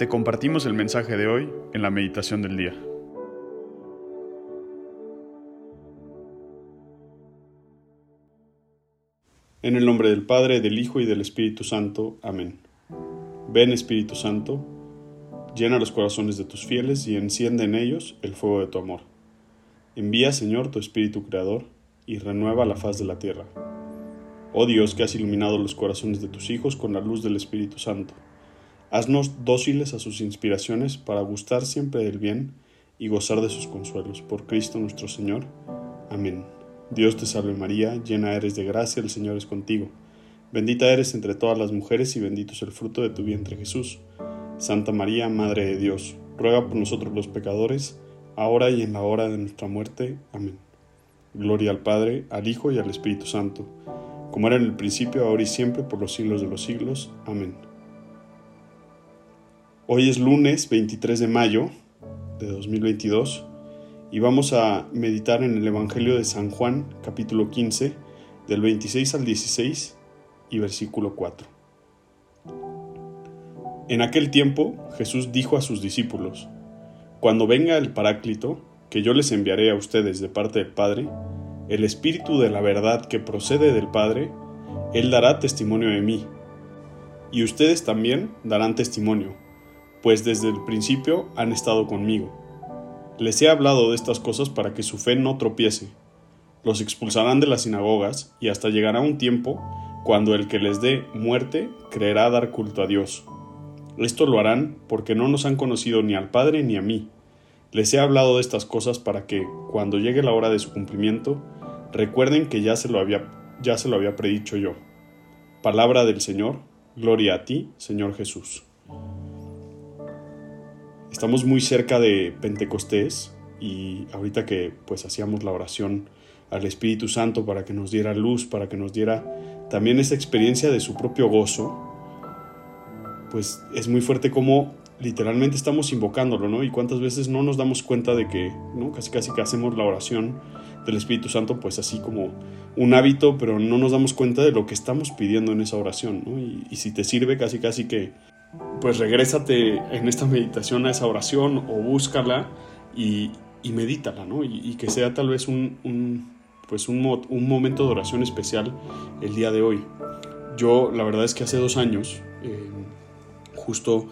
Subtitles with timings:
[0.00, 2.72] Te compartimos el mensaje de hoy en la meditación del día.
[9.60, 12.16] En el nombre del Padre, del Hijo y del Espíritu Santo.
[12.22, 12.60] Amén.
[13.52, 14.64] Ven Espíritu Santo,
[15.54, 19.00] llena los corazones de tus fieles y enciende en ellos el fuego de tu amor.
[19.96, 21.64] Envía, Señor, tu Espíritu Creador
[22.06, 23.44] y renueva la faz de la tierra.
[24.54, 27.78] Oh Dios, que has iluminado los corazones de tus hijos con la luz del Espíritu
[27.78, 28.14] Santo.
[28.90, 32.52] Haznos dóciles a sus inspiraciones para gustar siempre del bien
[32.98, 34.20] y gozar de sus consuelos.
[34.20, 35.46] Por Cristo nuestro Señor.
[36.10, 36.44] Amén.
[36.90, 39.88] Dios te salve María, llena eres de gracia, el Señor es contigo.
[40.52, 44.00] Bendita eres entre todas las mujeres y bendito es el fruto de tu vientre Jesús.
[44.58, 47.96] Santa María, Madre de Dios, ruega por nosotros los pecadores,
[48.34, 50.18] ahora y en la hora de nuestra muerte.
[50.32, 50.58] Amén.
[51.32, 53.64] Gloria al Padre, al Hijo y al Espíritu Santo,
[54.32, 57.10] como era en el principio, ahora y siempre, por los siglos de los siglos.
[57.24, 57.69] Amén.
[59.92, 61.68] Hoy es lunes 23 de mayo
[62.38, 63.44] de 2022
[64.12, 67.94] y vamos a meditar en el Evangelio de San Juan, capítulo 15,
[68.46, 69.98] del 26 al 16
[70.48, 71.48] y versículo 4.
[73.88, 76.48] En aquel tiempo Jesús dijo a sus discípulos,
[77.18, 81.08] Cuando venga el Paráclito, que yo les enviaré a ustedes de parte del Padre,
[81.68, 84.30] el Espíritu de la verdad que procede del Padre,
[84.94, 86.26] Él dará testimonio de mí.
[87.32, 89.34] Y ustedes también darán testimonio,
[90.02, 92.32] pues desde el principio han estado conmigo.
[93.18, 95.88] Les he hablado de estas cosas para que su fe no tropiece.
[96.64, 99.60] Los expulsarán de las sinagogas y hasta llegará un tiempo
[100.04, 103.24] cuando el que les dé muerte creerá dar culto a Dios.
[103.98, 107.08] Esto lo harán porque no nos han conocido ni al Padre ni a mí.
[107.72, 111.42] Les he hablado de estas cosas para que, cuando llegue la hora de su cumplimiento,
[111.92, 113.30] recuerden que ya se lo había,
[113.62, 114.74] ya se lo había predicho yo.
[115.62, 116.60] Palabra del Señor,
[116.96, 118.64] gloria a ti, Señor Jesús.
[121.12, 126.08] Estamos muy cerca de Pentecostés y ahorita que pues hacíamos la oración
[126.50, 129.24] al Espíritu Santo para que nos diera luz, para que nos diera
[129.70, 131.76] también esa experiencia de su propio gozo,
[133.30, 136.62] pues es muy fuerte como literalmente estamos invocándolo, ¿no?
[136.62, 138.92] Y cuántas veces no nos damos cuenta de que, ¿no?
[138.92, 140.38] Casi casi que hacemos la oración
[140.86, 142.30] del Espíritu Santo, pues así como
[142.76, 146.22] un hábito, pero no nos damos cuenta de lo que estamos pidiendo en esa oración,
[146.24, 146.38] ¿no?
[146.38, 148.12] Y, y si te sirve, casi casi que
[148.80, 152.48] pues regrésate en esta meditación a esa oración o búscala
[152.96, 153.30] y,
[153.64, 154.42] medítala, ¿no?
[154.42, 156.30] Y, que sea tal vez un,
[156.68, 157.00] pues un,
[157.48, 158.72] momento de oración especial
[159.20, 159.84] el día de hoy.
[160.56, 162.68] Yo, la verdad es que hace dos años, eh,
[163.54, 164.06] justo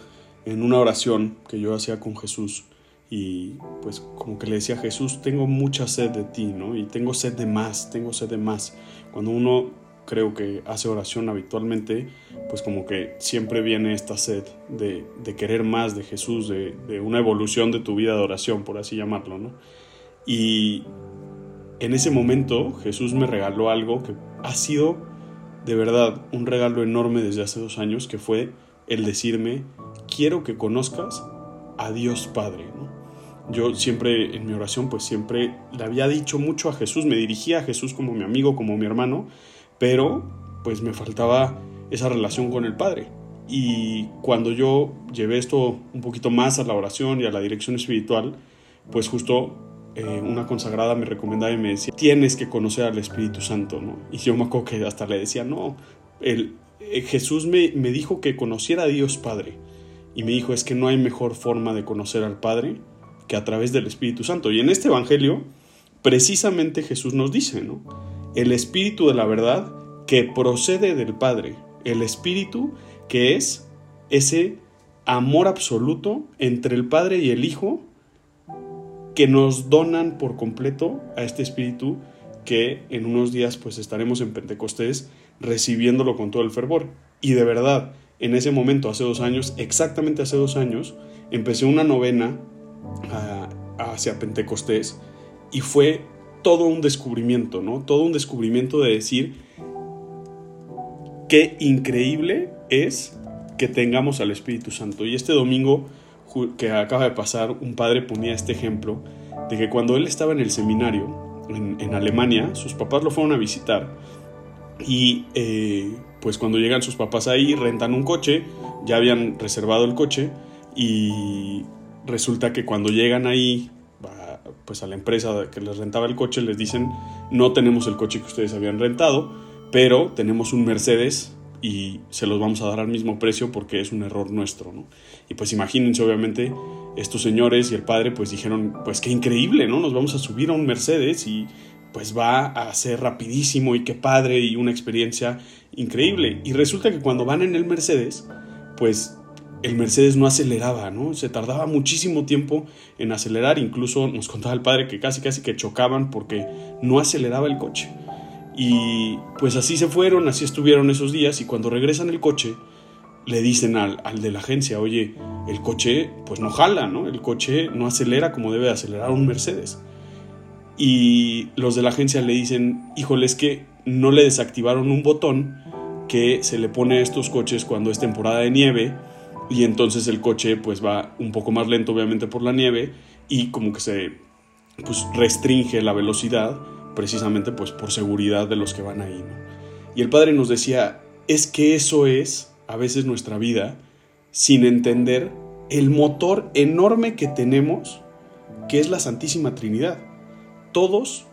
[0.45, 2.65] en una oración que yo hacía con Jesús,
[3.09, 6.75] y pues como que le decía Jesús, tengo mucha sed de ti, ¿no?
[6.75, 8.77] Y tengo sed de más, tengo sed de más.
[9.11, 9.71] Cuando uno
[10.09, 12.07] creo que hace oración habitualmente,
[12.49, 15.05] pues como que siempre viene esta sed de,
[15.37, 19.37] querer más de Jesús, de, una evolución de tu vida de oración, por así llamarlo,
[19.37, 19.51] ¿no?
[20.25, 20.83] Y
[21.79, 24.97] en ese momento Jesús me regaló algo que ha sido
[25.65, 28.49] de verdad un regalo enorme desde hace dos años, que fue
[28.87, 29.61] el decirme,
[30.13, 31.23] quiero que conozcas
[31.77, 32.65] a Dios Padre.
[33.51, 37.59] Yo siempre en mi oración pues siempre le había dicho mucho a Jesús, me dirigía
[37.59, 39.27] a Jesús como mi amigo, como mi hermano,
[39.79, 40.23] pero
[40.63, 41.57] pues me faltaba
[41.89, 43.07] esa relación con el Padre.
[43.47, 47.75] Y cuando yo llevé esto un poquito más a la oración y a la dirección
[47.75, 48.35] espiritual,
[48.91, 49.57] pues justo
[49.95, 53.97] eh, una consagrada me recomendaba y me decía, tienes que conocer al Espíritu Santo, ¿no?
[54.11, 55.77] Y yo me acuerdo que hasta le decía, no,
[56.21, 59.57] el, eh, Jesús me, me dijo que conociera a Dios Padre.
[60.13, 62.75] Y me dijo, es que no hay mejor forma de conocer al Padre
[63.27, 64.51] que a través del Espíritu Santo.
[64.51, 65.43] Y en este Evangelio,
[66.01, 67.81] precisamente Jesús nos dice, ¿no?
[68.35, 69.71] El Espíritu de la verdad
[70.07, 72.73] que procede del Padre, el Espíritu
[73.07, 73.67] que es
[74.09, 74.57] ese
[75.05, 77.81] amor absoluto entre el Padre y el Hijo
[79.15, 81.97] que nos donan por completo a este Espíritu
[82.45, 85.09] que en unos días pues estaremos en Pentecostés
[85.39, 86.87] recibiéndolo con todo el fervor.
[87.21, 90.95] Y de verdad, en ese momento, hace dos años, exactamente hace dos años,
[91.31, 92.39] empecé una novena
[93.11, 94.99] ah, hacia Pentecostés
[95.51, 96.01] y fue
[96.41, 97.83] todo un descubrimiento, ¿no?
[97.85, 99.35] Todo un descubrimiento de decir
[101.27, 103.17] qué increíble es
[103.57, 105.05] que tengamos al Espíritu Santo.
[105.05, 105.87] Y este domingo
[106.57, 109.03] que acaba de pasar, un padre ponía este ejemplo
[109.49, 113.37] de que cuando él estaba en el seminario en, Alemania, sus papás lo fueron a
[113.37, 113.97] visitar
[114.85, 115.91] y eh,
[116.21, 118.43] pues cuando llegan sus papás ahí, rentan un coche,
[118.85, 120.29] ya habían reservado el coche
[120.75, 121.63] y
[122.05, 123.71] resulta que cuando llegan ahí
[124.65, 126.89] pues a la empresa que les rentaba el coche les dicen
[127.31, 129.31] no tenemos el coche que ustedes habían rentado,
[129.71, 133.91] pero tenemos un Mercedes y se los vamos a dar al mismo precio porque es
[133.91, 134.85] un error nuestro, ¿no?
[135.27, 136.53] Y pues imagínense, obviamente,
[136.95, 139.79] estos señores y el padre pues dijeron, pues qué increíble, ¿no?
[139.79, 141.47] Nos vamos a subir a un Mercedes y
[141.91, 145.39] pues va a ser rapidísimo y qué padre y una experiencia
[145.75, 146.41] increíble.
[146.43, 148.27] Y resulta que cuando van en el Mercedes,
[148.77, 149.18] pues
[149.61, 151.13] el Mercedes no aceleraba, ¿no?
[151.13, 152.65] Se tardaba muchísimo tiempo
[152.97, 156.45] en acelerar, incluso nos contaba el padre que casi casi que chocaban porque
[156.81, 157.89] no aceleraba el coche.
[158.55, 162.55] Y pues así se fueron, así estuvieron esos días y cuando regresan el coche
[163.25, 165.15] le dicen al, al de la agencia, oye,
[165.47, 167.07] el coche pues no jala, ¿no?
[167.07, 169.79] El coche no acelera como debe acelerar un Mercedes.
[170.77, 175.61] Y los de la agencia le dicen, híjole, es que no le desactivaron un botón
[176.07, 178.93] que se le pone a estos coches cuando es temporada de nieve
[179.49, 182.93] y entonces el coche pues va un poco más lento obviamente por la nieve
[183.27, 184.11] y como que se
[184.85, 186.59] pues restringe la velocidad
[186.95, 189.23] precisamente pues por seguridad de los que van ahí.
[189.95, 193.77] Y el padre nos decía, es que eso es a veces nuestra vida
[194.31, 195.31] sin entender
[195.69, 198.01] el motor enorme que tenemos,
[198.67, 199.97] que es la Santísima Trinidad.
[200.71, 201.25] Todos,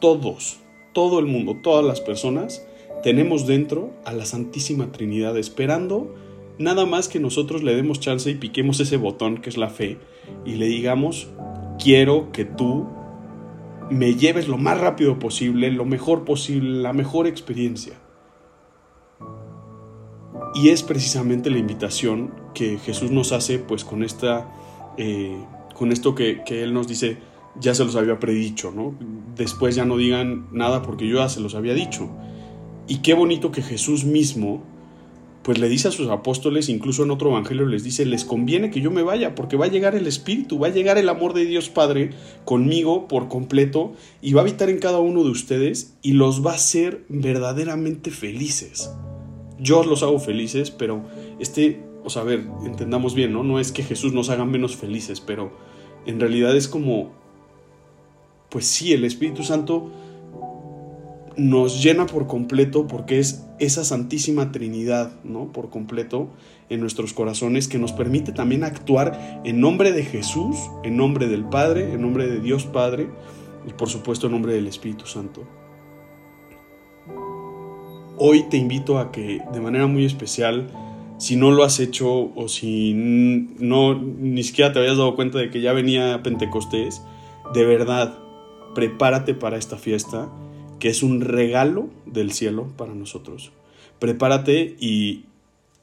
[0.00, 0.58] todos,
[0.92, 2.64] todo el mundo, todas las personas,
[3.02, 6.14] tenemos dentro a la Santísima Trinidad esperando
[6.58, 9.98] nada más que nosotros le demos chance y piquemos ese botón que es la fe
[10.44, 11.28] y le digamos,
[11.78, 12.86] quiero que tú
[13.90, 17.94] me lleves lo más rápido posible, lo mejor posible, la mejor experiencia.
[20.54, 24.50] Y es precisamente la invitación que Jesús nos hace, pues con esta,
[24.96, 25.36] eh,
[25.74, 27.18] con esto que, Él nos dice,
[27.60, 28.94] ya se los había predicho, ¿no?
[29.36, 32.08] Después ya no digan nada porque yo ya se los había dicho.
[32.88, 34.62] Y qué bonito que Jesús mismo
[35.48, 38.82] pues le dice a sus apóstoles, incluso en otro evangelio les dice, les conviene que
[38.82, 41.46] yo me vaya, porque va a llegar el Espíritu, va a llegar el amor de
[41.46, 42.10] Dios Padre
[42.44, 46.50] conmigo por completo y va a habitar en cada uno de ustedes y los va
[46.50, 48.92] a hacer verdaderamente felices.
[49.58, 51.00] Yo los hago felices, pero
[51.40, 53.42] este, o sea, a ver, entendamos bien, ¿no?
[53.42, 55.50] No es que Jesús nos haga menos felices, pero
[56.04, 57.12] en realidad es como,
[58.50, 59.90] pues sí, el Espíritu Santo
[61.38, 65.52] nos llena por completo porque es esa Santísima Trinidad, ¿no?
[65.52, 66.30] Por completo
[66.68, 71.44] en nuestros corazones que nos permite también actuar en nombre de Jesús, en nombre del
[71.44, 73.08] Padre, en nombre de Dios Padre
[73.66, 75.46] y por supuesto en nombre del Espíritu Santo.
[78.18, 80.66] Hoy te invito a que de manera muy especial,
[81.18, 85.50] si no lo has hecho o si no ni siquiera te habías dado cuenta de
[85.50, 87.00] que ya venía Pentecostés,
[87.54, 88.18] de verdad,
[88.74, 90.28] prepárate para esta fiesta
[90.78, 93.52] que es un regalo del cielo para nosotros.
[93.98, 95.24] Prepárate y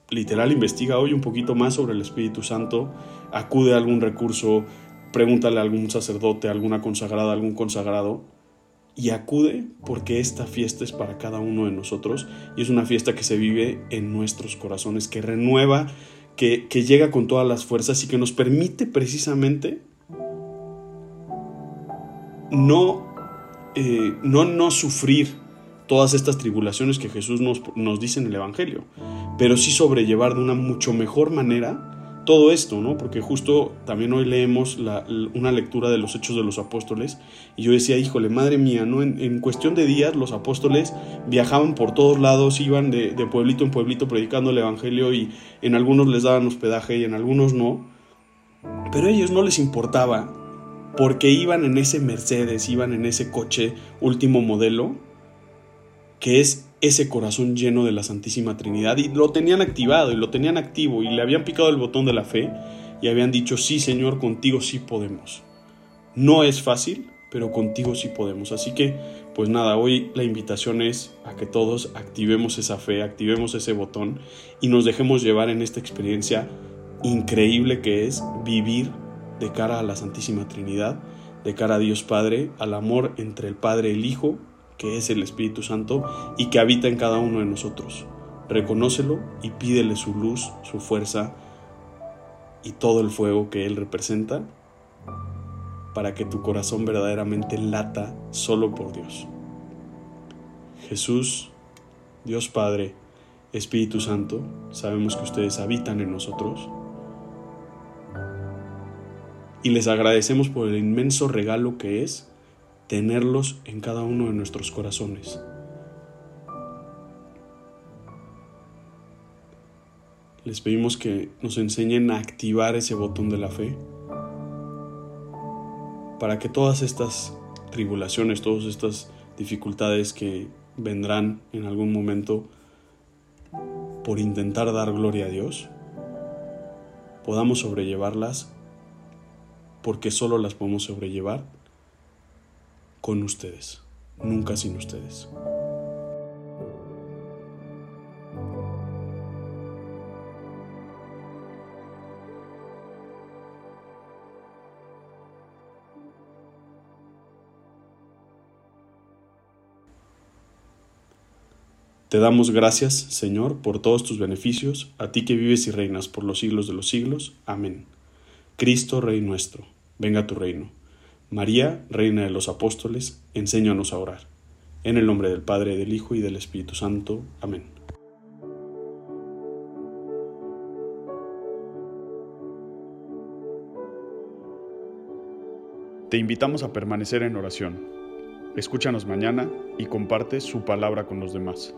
[0.09, 2.94] literal investiga hoy un poquito más sobre el Espíritu Santo,
[3.31, 4.65] acude a algún recurso,
[5.12, 8.24] pregúntale a algún sacerdote, a alguna consagrada, algún consagrado,
[8.95, 13.13] y acude porque esta fiesta es para cada uno de nosotros y es una fiesta
[13.13, 15.88] que se vive en nuestros corazones, que renueva,
[16.38, 19.81] que, que llega con todas las fuerzas y que nos permite precisamente
[22.51, 23.14] no
[23.75, 25.36] eh, no no sufrir
[25.88, 28.86] todas estas tribulaciones que Jesús nos, nos, dice en el Evangelio,
[29.38, 31.92] pero sí sobrellevar de una mucho mejor manera
[32.25, 32.98] todo esto, ¿no?
[32.98, 34.77] Porque justo también hoy leemos
[35.33, 37.19] una lectura de los Hechos de los Apóstoles
[37.56, 39.04] y yo decía, híjole, madre mía, ¿no?
[39.04, 40.94] En, cuestión de días los apóstoles
[41.27, 45.30] viajaban por todos lados, iban de, de pueblito en pueblito predicando el Evangelio y
[45.62, 47.86] en algunos les daban hospedaje y en algunos no,
[48.91, 50.44] pero a ellos no les importaba
[50.97, 54.95] porque iban en ese Mercedes, iban en ese coche último modelo,
[56.19, 60.29] que es ese corazón lleno de la Santísima Trinidad, y lo tenían activado, y lo
[60.29, 62.51] tenían activo, y le habían picado el botón de la fe,
[63.01, 65.43] y habían dicho, sí Señor, contigo sí podemos.
[66.15, 68.51] No es fácil, pero contigo sí podemos.
[68.53, 68.95] Así que,
[69.33, 74.19] pues nada, hoy la invitación es a que todos activemos esa fe, activemos ese botón,
[74.61, 76.47] y nos dejemos llevar en esta experiencia
[77.03, 78.89] increíble que es vivir
[79.39, 81.00] de cara a la Santísima Trinidad,
[81.44, 84.38] de cara a Dios Padre, al amor entre el Padre y el Hijo,
[84.77, 86.04] que es el Espíritu Santo
[86.38, 88.06] y que habita en cada uno de nosotros.
[88.50, 91.34] Reconócelo y pídele su luz, su fuerza
[92.63, 94.44] y todo el fuego que Él representa
[95.94, 99.27] para que tu corazón verdaderamente lata solo por Dios.
[100.89, 101.50] Jesús,
[102.25, 102.94] Dios Padre,
[103.54, 106.70] Espíritu Santo, sabemos que ustedes habitan en nosotros
[109.65, 112.29] y les agradecemos por el inmenso regalo que es
[112.86, 115.41] tenerlos en cada uno de nuestros corazones.
[120.43, 123.75] Les pedimos que nos enseñen a activar ese botón de la fe
[126.19, 127.36] para que todas estas
[127.72, 132.45] tribulaciones, todas estas dificultades que vendrán en algún momento,
[134.03, 135.69] por intentar dar gloria a Dios,
[137.24, 138.51] podamos sobrellevarlas
[139.86, 141.46] porque solo las podemos sobrellevar
[143.01, 143.84] con ustedes,
[144.18, 145.30] nunca sin ustedes.
[162.10, 166.24] Te damos gracias, Señor, por todos tus beneficios, a ti que vives y reinas por
[166.24, 167.34] los siglos de los siglos.
[167.46, 167.86] Amén.
[168.58, 170.71] Cristo, Rey nuestro, venga tu reino.
[171.29, 174.27] María, Reina de los Apóstoles, enséñanos a orar.
[174.83, 177.23] En el nombre del Padre, del Hijo y del Espíritu Santo.
[177.41, 177.63] Amén.
[186.09, 187.87] Te invitamos a permanecer en oración.
[188.55, 191.75] Escúchanos mañana y comparte su palabra con los demás.